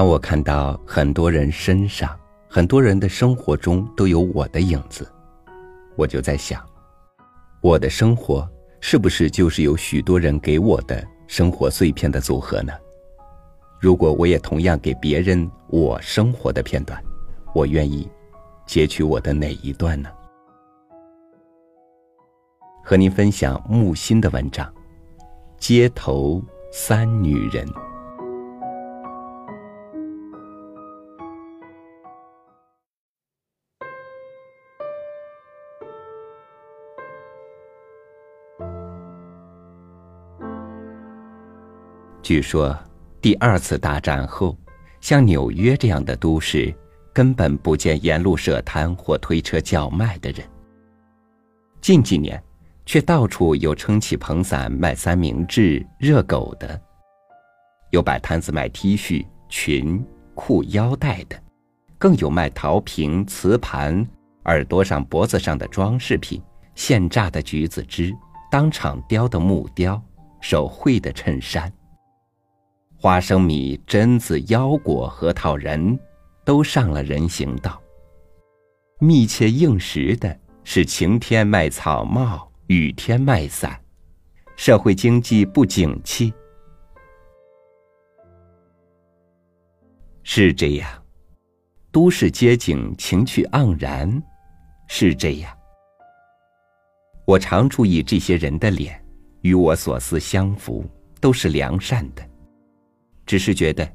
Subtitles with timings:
[0.00, 2.18] 当我看到很多人身上、
[2.48, 5.06] 很多人的生活中都有我的影子，
[5.94, 6.64] 我就在想，
[7.60, 8.48] 我的生活
[8.80, 12.72] 是不是就是有许多人给我的生活碎片的组合呢？
[13.78, 16.98] 如果我也同样给别人我生活的片段，
[17.54, 18.10] 我愿意
[18.64, 20.08] 截取我的哪一段呢？
[22.82, 24.66] 和您分享木心的文章
[25.58, 26.42] 《街头
[26.72, 27.68] 三女人》。
[42.30, 42.78] 据说，
[43.20, 44.56] 第二次大战后，
[45.00, 46.72] 像纽约这样的都市，
[47.12, 50.46] 根本不见沿路设摊或推车叫卖的人。
[51.80, 52.40] 近几年。
[52.86, 56.80] 却到处有撑起蓬伞卖三明治、热狗的，
[57.90, 61.40] 有摆摊子卖 T 恤、裙、裤、腰带的，
[61.98, 64.04] 更有卖陶瓶、瓷盘、
[64.44, 66.40] 耳朵上、脖子上的装饰品、
[66.74, 68.12] 现榨的橘子汁、
[68.50, 70.00] 当场雕的木雕、
[70.40, 71.72] 手绘的衬衫、
[73.00, 75.98] 花生米、榛子、腰果、核桃仁，
[76.44, 77.80] 都上了人行道。
[78.98, 82.46] 密切应时的是晴天卖草帽。
[82.66, 83.76] 雨天卖伞，
[84.54, 86.32] 社会经济不景气，
[90.22, 90.88] 是这样；
[91.90, 94.22] 都市街景情趣盎然，
[94.86, 95.52] 是这样。
[97.24, 99.04] 我常注意这些人的脸，
[99.40, 100.84] 与我所思相符，
[101.20, 102.29] 都是良善的。
[103.30, 103.88] 只是觉得，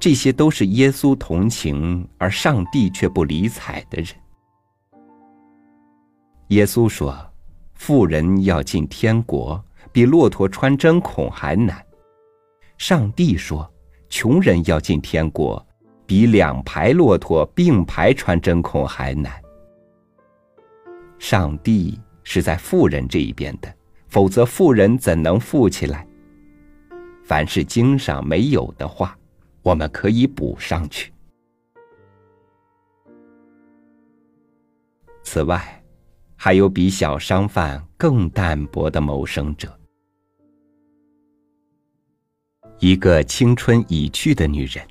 [0.00, 4.08] 这些都是耶稣同情而上帝却不理睬的人。
[6.48, 7.14] 耶稣说。
[7.74, 11.84] 富人要进天国，比骆驼穿针孔还难。
[12.78, 13.70] 上帝说，
[14.08, 15.64] 穷人要进天国，
[16.06, 19.32] 比两排骆驼并排穿针孔还难。
[21.18, 23.72] 上帝是在富人这一边的，
[24.08, 26.07] 否则富人怎能富起来？
[27.28, 29.16] 凡是经上没有的话，
[29.62, 31.12] 我们可以补上去。
[35.22, 35.74] 此外。
[36.40, 39.76] 还有比小商贩更淡薄的谋生者。
[42.78, 44.86] 一个青春已去的女人，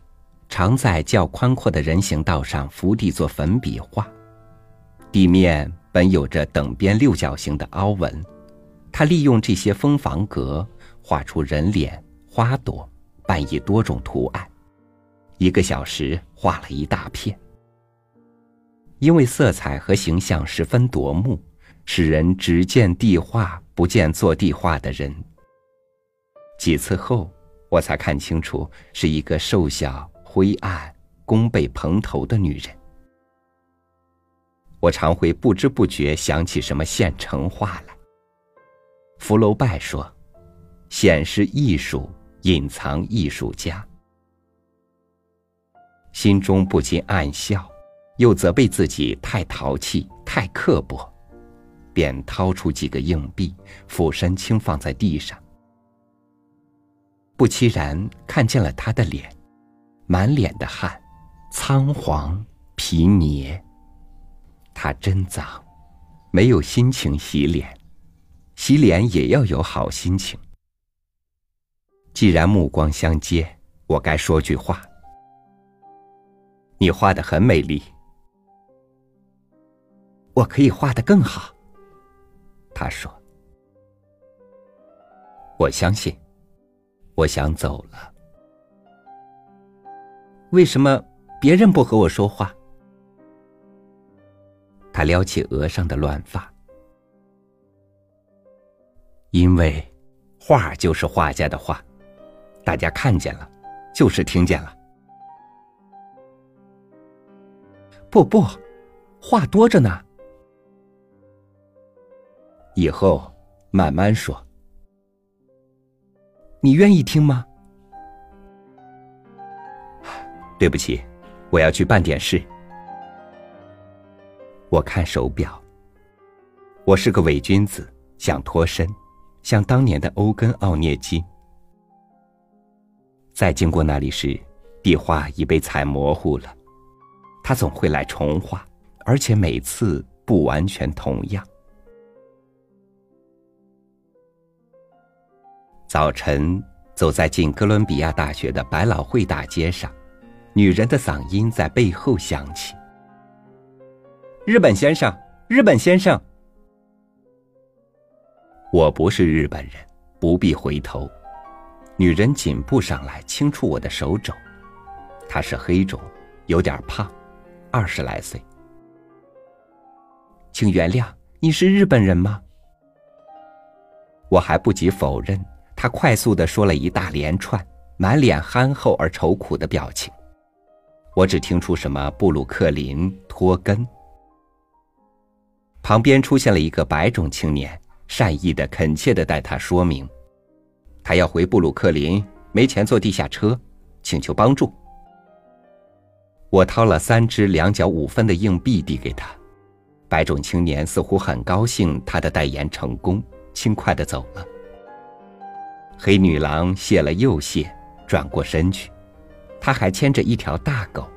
[0.49, 4.05] 常在较宽阔的人行道上伏地做粉笔画。
[5.09, 8.21] 地面本有着等边六角形的凹纹，
[8.91, 10.67] 她利用这些蜂房格
[11.01, 12.03] 画出人脸、
[12.37, 12.87] 花朵，
[13.25, 14.47] 扮以多种图案。
[15.39, 17.35] 一个小时画了一大片。
[18.99, 21.43] 因为色彩和形象十分夺目，
[21.85, 25.11] 使人只见地画，不见做地画的人。
[26.59, 27.27] 几次后，
[27.71, 30.93] 我才看清楚，是一个瘦小、灰暗、
[31.25, 32.69] 弓背蓬头的女人。
[34.79, 37.97] 我常会不知不觉想起什么现成画来。
[39.17, 40.07] 福楼拜说
[40.87, 42.07] ：“显示艺术，
[42.47, 43.85] 隐藏艺术家。”
[46.13, 47.69] 心中不禁暗笑。
[48.17, 51.07] 又责备自己太淘气、太刻薄，
[51.93, 53.53] 便掏出几个硬币，
[53.87, 55.37] 俯身轻放在地上。
[57.35, 59.31] 不期然看见了他的脸，
[60.07, 60.99] 满脸的汗，
[61.51, 62.43] 仓皇
[62.73, 63.63] 皮捏。
[64.73, 65.45] 他真脏，
[66.31, 67.71] 没有心情洗脸，
[68.55, 70.39] 洗脸也要有好心情。
[72.17, 73.47] 既然目光相接，
[73.85, 74.81] 我该说句话：
[76.79, 77.79] 你画的很美丽。
[80.33, 81.53] 我可以画的更好，
[82.73, 83.13] 他说。
[85.59, 86.19] 我相信，
[87.13, 88.11] 我想走了。
[90.49, 90.99] 为什么
[91.39, 92.51] 别人不和我说话？
[94.91, 96.51] 他撩起额上的乱发。
[99.29, 99.87] 因为，
[100.39, 101.79] 画就是画家的画，
[102.67, 103.49] 大家看见了，
[103.95, 104.77] 就是听见了。
[108.09, 108.43] 不不，
[109.21, 110.03] 话多着呢。
[112.75, 113.33] 以后
[113.71, 114.37] 慢慢说。
[116.59, 117.45] 你愿意听吗？
[120.59, 121.01] 对不起，
[121.49, 122.43] 我要去办点事。
[124.67, 125.57] 我看手表。
[126.83, 128.85] 我是个伪君子，想脱身，
[129.41, 131.23] 像当年的欧根·奥涅金。
[133.37, 134.35] 再经过那里时，
[134.81, 136.45] 壁画已被踩模糊了。
[137.43, 138.65] 他总会来重画，
[139.05, 141.45] 而且每次不完全同样。
[145.87, 146.59] 早晨，
[146.95, 149.93] 走在进哥伦比亚大学的百老汇大街上，
[150.53, 152.73] 女人的嗓音在背后响起
[154.47, 155.15] ：“日本先生，
[155.47, 156.19] 日本先生。”
[158.73, 159.73] 我不是日本人，
[160.19, 161.07] 不必回头。
[161.99, 164.31] 女人紧步上来，轻触我的手肘。
[165.27, 165.99] 她是黑种，
[166.45, 167.11] 有点胖，
[167.71, 168.39] 二十来岁。
[170.51, 171.05] 请原谅，
[171.39, 172.39] 你是日本人吗？
[174.29, 175.43] 我还不及否认，
[175.75, 177.65] 她快速的说了一大连串，
[177.97, 180.13] 满脸憨厚而愁苦的表情。
[181.15, 183.85] 我只听出什么布鲁克林、托根。
[185.81, 187.79] 旁边出现了一个白种青年。
[188.09, 190.07] 善意的、恳切的带他说明，
[191.07, 192.21] 他要回布鲁克林，
[192.51, 193.57] 没钱坐地下车，
[194.03, 194.73] 请求帮助。
[196.49, 199.29] 我掏了三只两角五分的硬币递给他，
[200.09, 203.23] 白种青年似乎很高兴他的代言成功，
[203.53, 204.45] 轻快的走了。
[205.97, 207.73] 黑女郎谢了又谢，
[208.05, 208.91] 转过身去，
[209.61, 211.07] 他还牵着一条大狗，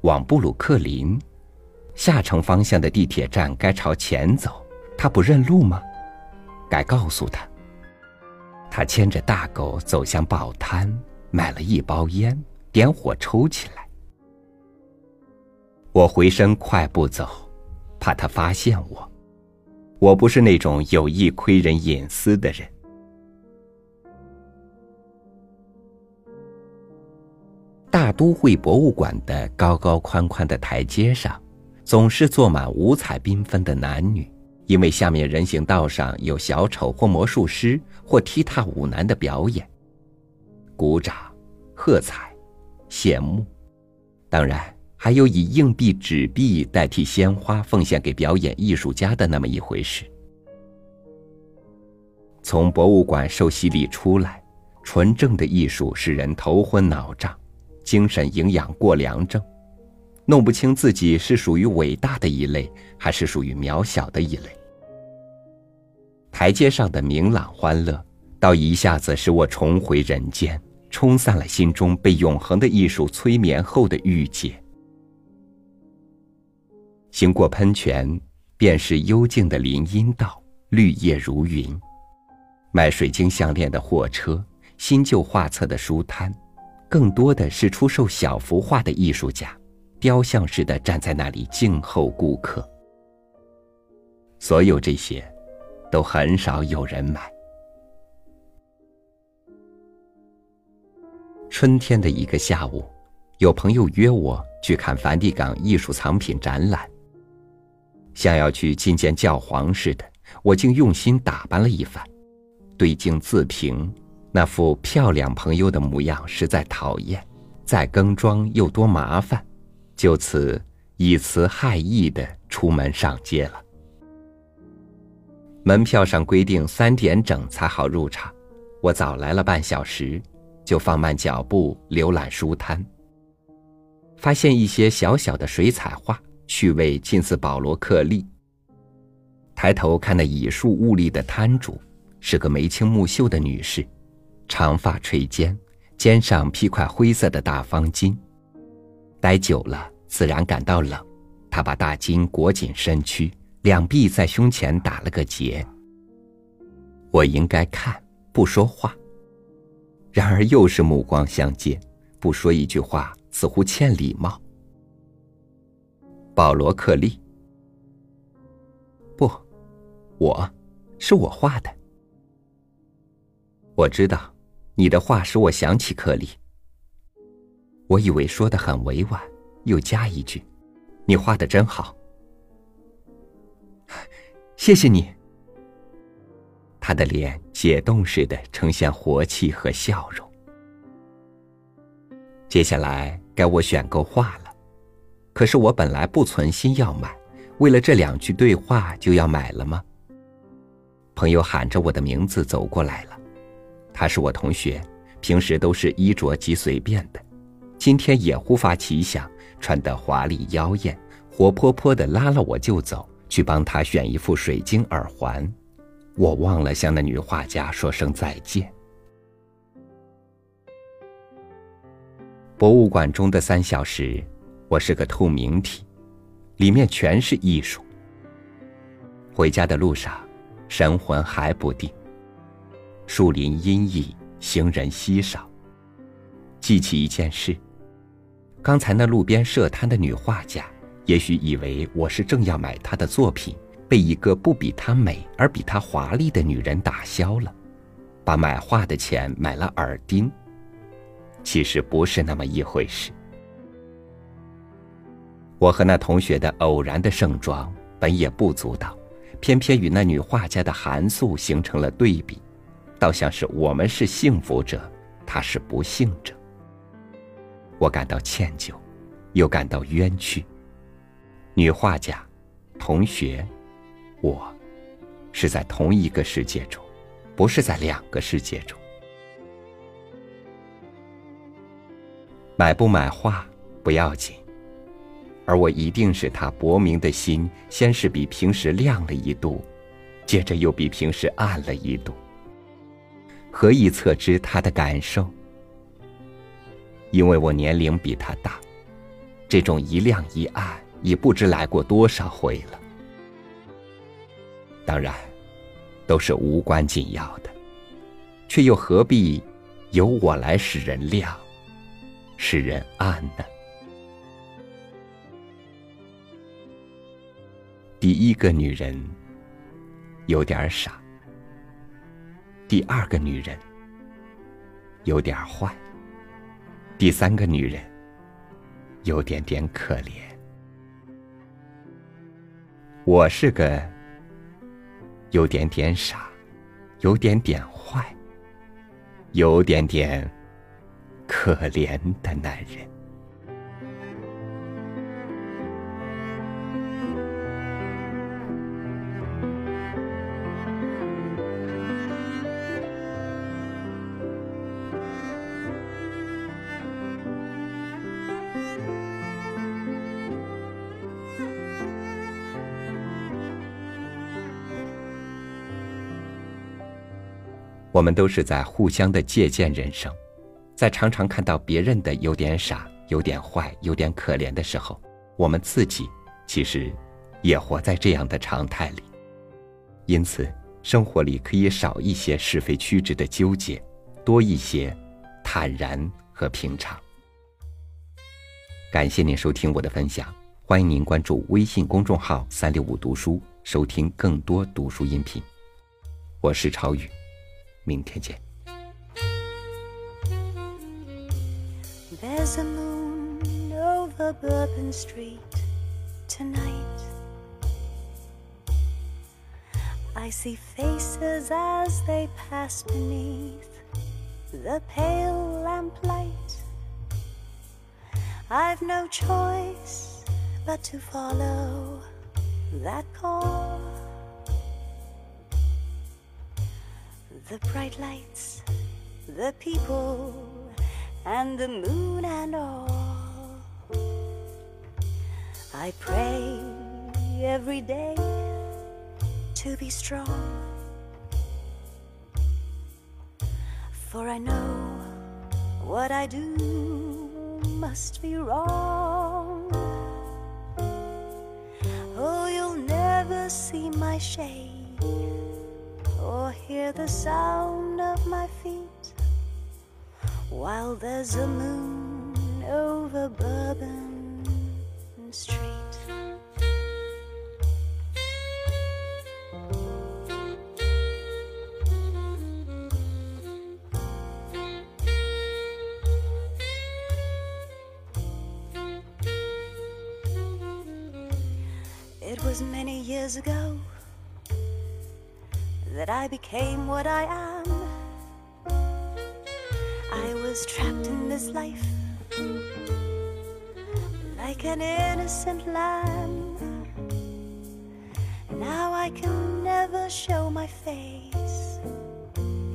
[0.00, 1.16] 往布鲁克林
[1.94, 4.66] 下城方向的地铁站该朝前走。
[4.98, 5.80] 他不认路吗？
[6.68, 7.46] 该告诉他。
[8.76, 10.86] 他牵着大狗走向报摊，
[11.30, 12.38] 买了一包烟，
[12.70, 13.88] 点火抽起来。
[15.92, 17.26] 我回身快步走，
[17.98, 19.10] 怕他发现我。
[19.98, 22.68] 我不是那种有意窥人隐私的人。
[27.90, 31.42] 大都会博物馆的高高宽宽的台阶上，
[31.82, 34.30] 总是坐满五彩缤纷的男女。
[34.66, 39.68] 因为下面人行道上有小丑或魔术师或踢踏舞男的表演，
[40.76, 41.14] 鼓掌、
[41.74, 42.34] 喝彩、
[42.88, 43.46] 羡慕，
[44.28, 44.60] 当然
[44.96, 50.04] 还有以硬币、纸币代替鲜花奉献给表演艺术家的那么一回事。
[52.42, 54.42] 从博物馆受洗礼出来，
[54.82, 57.32] 纯正的艺术使人头昏脑胀，
[57.84, 59.40] 精神营养过量症。
[60.26, 64.50] 弄不清自己是属于伟大的一类，还是属于渺小的一类。
[66.32, 68.04] 台阶上的明朗欢乐，
[68.40, 74.60] 倒一下子使我重回人间，冲散了心中被永恒的艺术催眠后的郁结。
[77.12, 78.20] 行过喷泉，
[78.56, 81.74] 便是幽静的林荫道，绿叶如云。
[82.72, 84.44] 卖水晶项链的货车，
[84.76, 86.34] 新旧画册的书摊，
[86.90, 89.56] 更多的是出售小幅画的艺术家。
[89.98, 92.68] 雕像似的站在那里静候顾客。
[94.38, 95.26] 所有这些，
[95.90, 97.32] 都很少有人买。
[101.48, 102.84] 春天的一个下午，
[103.38, 106.88] 有朋友约我去看梵蒂冈艺术藏品展览。
[108.12, 110.04] 像要去觐见教皇似的，
[110.42, 112.04] 我竟用心打扮了一番，
[112.76, 113.90] 对镜自评，
[114.32, 117.26] 那副漂亮朋友的模样实在讨厌，
[117.64, 119.45] 再更妆又多麻烦。
[119.96, 120.60] 就此
[120.96, 123.62] 以词害意的出门上街了。
[125.64, 128.32] 门票上规定三点整才好入场，
[128.80, 130.22] 我早来了半小时，
[130.64, 132.84] 就放慢脚步浏览书摊。
[134.16, 138.24] 发现一些小小的水彩画，趣味近似保罗克利。
[139.54, 141.80] 抬头看那以树兀立的摊主，
[142.20, 143.86] 是个眉清目秀的女士，
[144.46, 145.58] 长发垂肩，
[145.98, 148.16] 肩上披块灰色的大方巾。
[149.20, 151.04] 待久了，自然感到冷。
[151.50, 153.32] 他把大襟裹紧身躯，
[153.62, 155.66] 两臂在胸前打了个结。
[157.10, 158.94] 我应该看，不说话。
[160.12, 161.78] 然而又是目光相接，
[162.20, 164.40] 不说一句话，似乎欠礼貌。
[166.34, 167.18] 保罗·克利，
[169.16, 169.30] 不，
[170.18, 170.50] 我，
[170.98, 171.70] 是我画的。
[173.74, 174.30] 我知道，
[174.74, 176.28] 你的话使我想起克利。
[177.88, 179.20] 我以为说的很委婉，
[179.64, 180.42] 又加一句
[181.06, 181.94] ：“你画的真好。”
[184.56, 185.08] 谢谢你。
[186.80, 190.28] 他的脸解冻似的呈现活气和笑容。
[192.48, 194.54] 接下来该我选购画了，
[195.32, 197.14] 可是我本来不存心要买，
[197.58, 199.82] 为了这两句对话就要买了吗？
[201.14, 203.18] 朋友喊着我的名字走过来了，
[203.92, 204.80] 他是我同学，
[205.20, 207.20] 平时都是衣着极随便的。
[207.86, 210.98] 今天也忽发奇想，穿得华丽妖艳，
[211.30, 215.48] 活泼泼的拉了我就走，去帮他选一副水晶耳环。
[216.16, 218.68] 我忘了向那女画家说声再见。
[222.58, 224.20] 博物馆中的三小时，
[224.66, 225.86] 我是个透明体，
[226.56, 227.80] 里面全是艺术。
[229.32, 230.20] 回家的路上，
[230.66, 231.88] 神魂还不定。
[233.06, 235.48] 树林阴翳，行人稀少。
[236.58, 237.56] 记起一件事。
[238.66, 240.66] 刚才那路边设摊的女画家，
[241.04, 243.54] 也许以为我是正要买她的作品，
[243.88, 247.54] 被一个不比她美而比她华丽的女人打消了，
[248.24, 250.28] 把买画的钱买了耳钉。
[251.44, 253.12] 其实不是那么一回事。
[255.60, 258.98] 我和那同学的偶然的盛装本也不足道，
[259.38, 262.42] 偏偏与那女画家的寒素形成了对比，
[262.98, 264.90] 倒像是我们是幸福者，
[265.24, 266.34] 她是不幸者。
[267.78, 268.72] 我感到歉疚，
[269.32, 270.44] 又感到冤屈。
[271.54, 272.24] 女画家、
[272.78, 273.46] 同学，
[274.20, 274.54] 我，
[275.32, 276.82] 是在同一个世界中，
[277.34, 278.78] 不是在两个世界中。
[282.56, 283.46] 买不买画
[283.82, 284.36] 不要紧，
[285.44, 289.62] 而我一定使他薄明的心，先是比平时亮了一度，
[290.24, 292.14] 接着又比平时暗了一度。
[293.50, 295.30] 何以测知他的感受？
[297.10, 298.60] 因为我年龄比他大，
[299.48, 302.80] 这种一亮一暗已不知来过多少回了。
[304.84, 305.14] 当然，
[306.06, 307.50] 都是无关紧要的，
[308.48, 309.42] 却又何必
[309.92, 311.36] 由我来使人亮，
[312.36, 313.44] 使人暗呢？
[317.98, 319.00] 第一个女人
[320.26, 321.00] 有点傻，
[322.68, 323.58] 第二个女人
[325.04, 325.74] 有点坏。
[326.98, 327.82] 第三个女人，
[329.04, 330.12] 有点点可怜。
[333.04, 333.86] 我是个
[335.30, 336.26] 有点点傻，
[337.00, 338.02] 有点点坏，
[339.32, 340.26] 有点点
[341.26, 342.95] 可怜的男人。
[367.96, 370.14] 我们都是在互相的借鉴人生，
[370.74, 375.00] 在常常看到别人的有点傻、有点坏、有点可怜的时候，
[375.34, 376.06] 我们自己
[376.46, 376.92] 其实
[377.40, 379.02] 也活在这样的常态里。
[380.04, 380.46] 因此，
[380.82, 383.82] 生活里可以少一些是非曲直的纠结，
[384.26, 384.94] 多一些
[385.42, 385.98] 坦然
[386.34, 387.00] 和平常。
[388.92, 390.30] 感谢您收听我的分享，
[390.66, 395.42] 欢迎您关注微信公众号“三六五读书”，收听更多读书音频。
[396.42, 397.08] 我是超宇。
[397.85, 398.39] 明天见。
[402.21, 405.39] There's a moon over Bourbon Street
[406.27, 407.01] tonight.
[410.15, 413.69] I see faces as they pass beneath
[414.51, 416.31] the pale lamplight.
[418.49, 420.23] I've no choice
[420.65, 422.01] but to follow
[422.83, 423.54] that call.
[427.44, 428.62] The bright lights,
[429.28, 430.72] the people,
[431.26, 433.60] and the moon and all.
[435.74, 436.58] I pray
[437.42, 438.16] every day
[439.54, 440.26] to be strong.
[443.92, 444.98] For I know
[445.84, 446.40] what I do
[447.78, 449.70] must be wrong.
[452.16, 454.66] Oh, you'll never see my shade
[456.66, 459.12] hear the sound of my feet
[460.50, 464.42] while there's a moon over Bourbon
[465.30, 465.60] Street.
[482.20, 483.78] It was many years ago
[485.96, 487.64] that I became what I am.
[490.12, 491.86] I was trapped in this life
[494.36, 496.58] like an innocent lamb.
[498.50, 501.78] Now I can never show my face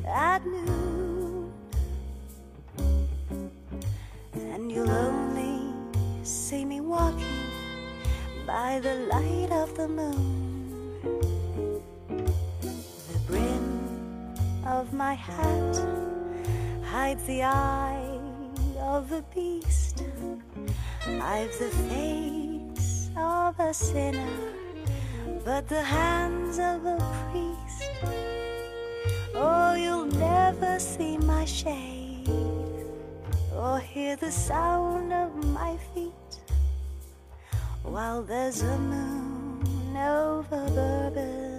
[0.08, 1.54] at noon,
[4.34, 5.72] and you'll only
[6.24, 7.46] see me walking
[8.48, 11.41] by the light of the moon.
[14.72, 15.76] Of my hat
[16.86, 18.20] hides the eye
[18.80, 20.04] of the beast.
[21.06, 24.38] I've the face of a sinner,
[25.44, 27.92] but the hands of a priest.
[29.36, 32.30] Oh, you'll never see my shade
[33.54, 36.34] or hear the sound of my feet
[37.84, 41.51] while there's a moon over Bourbon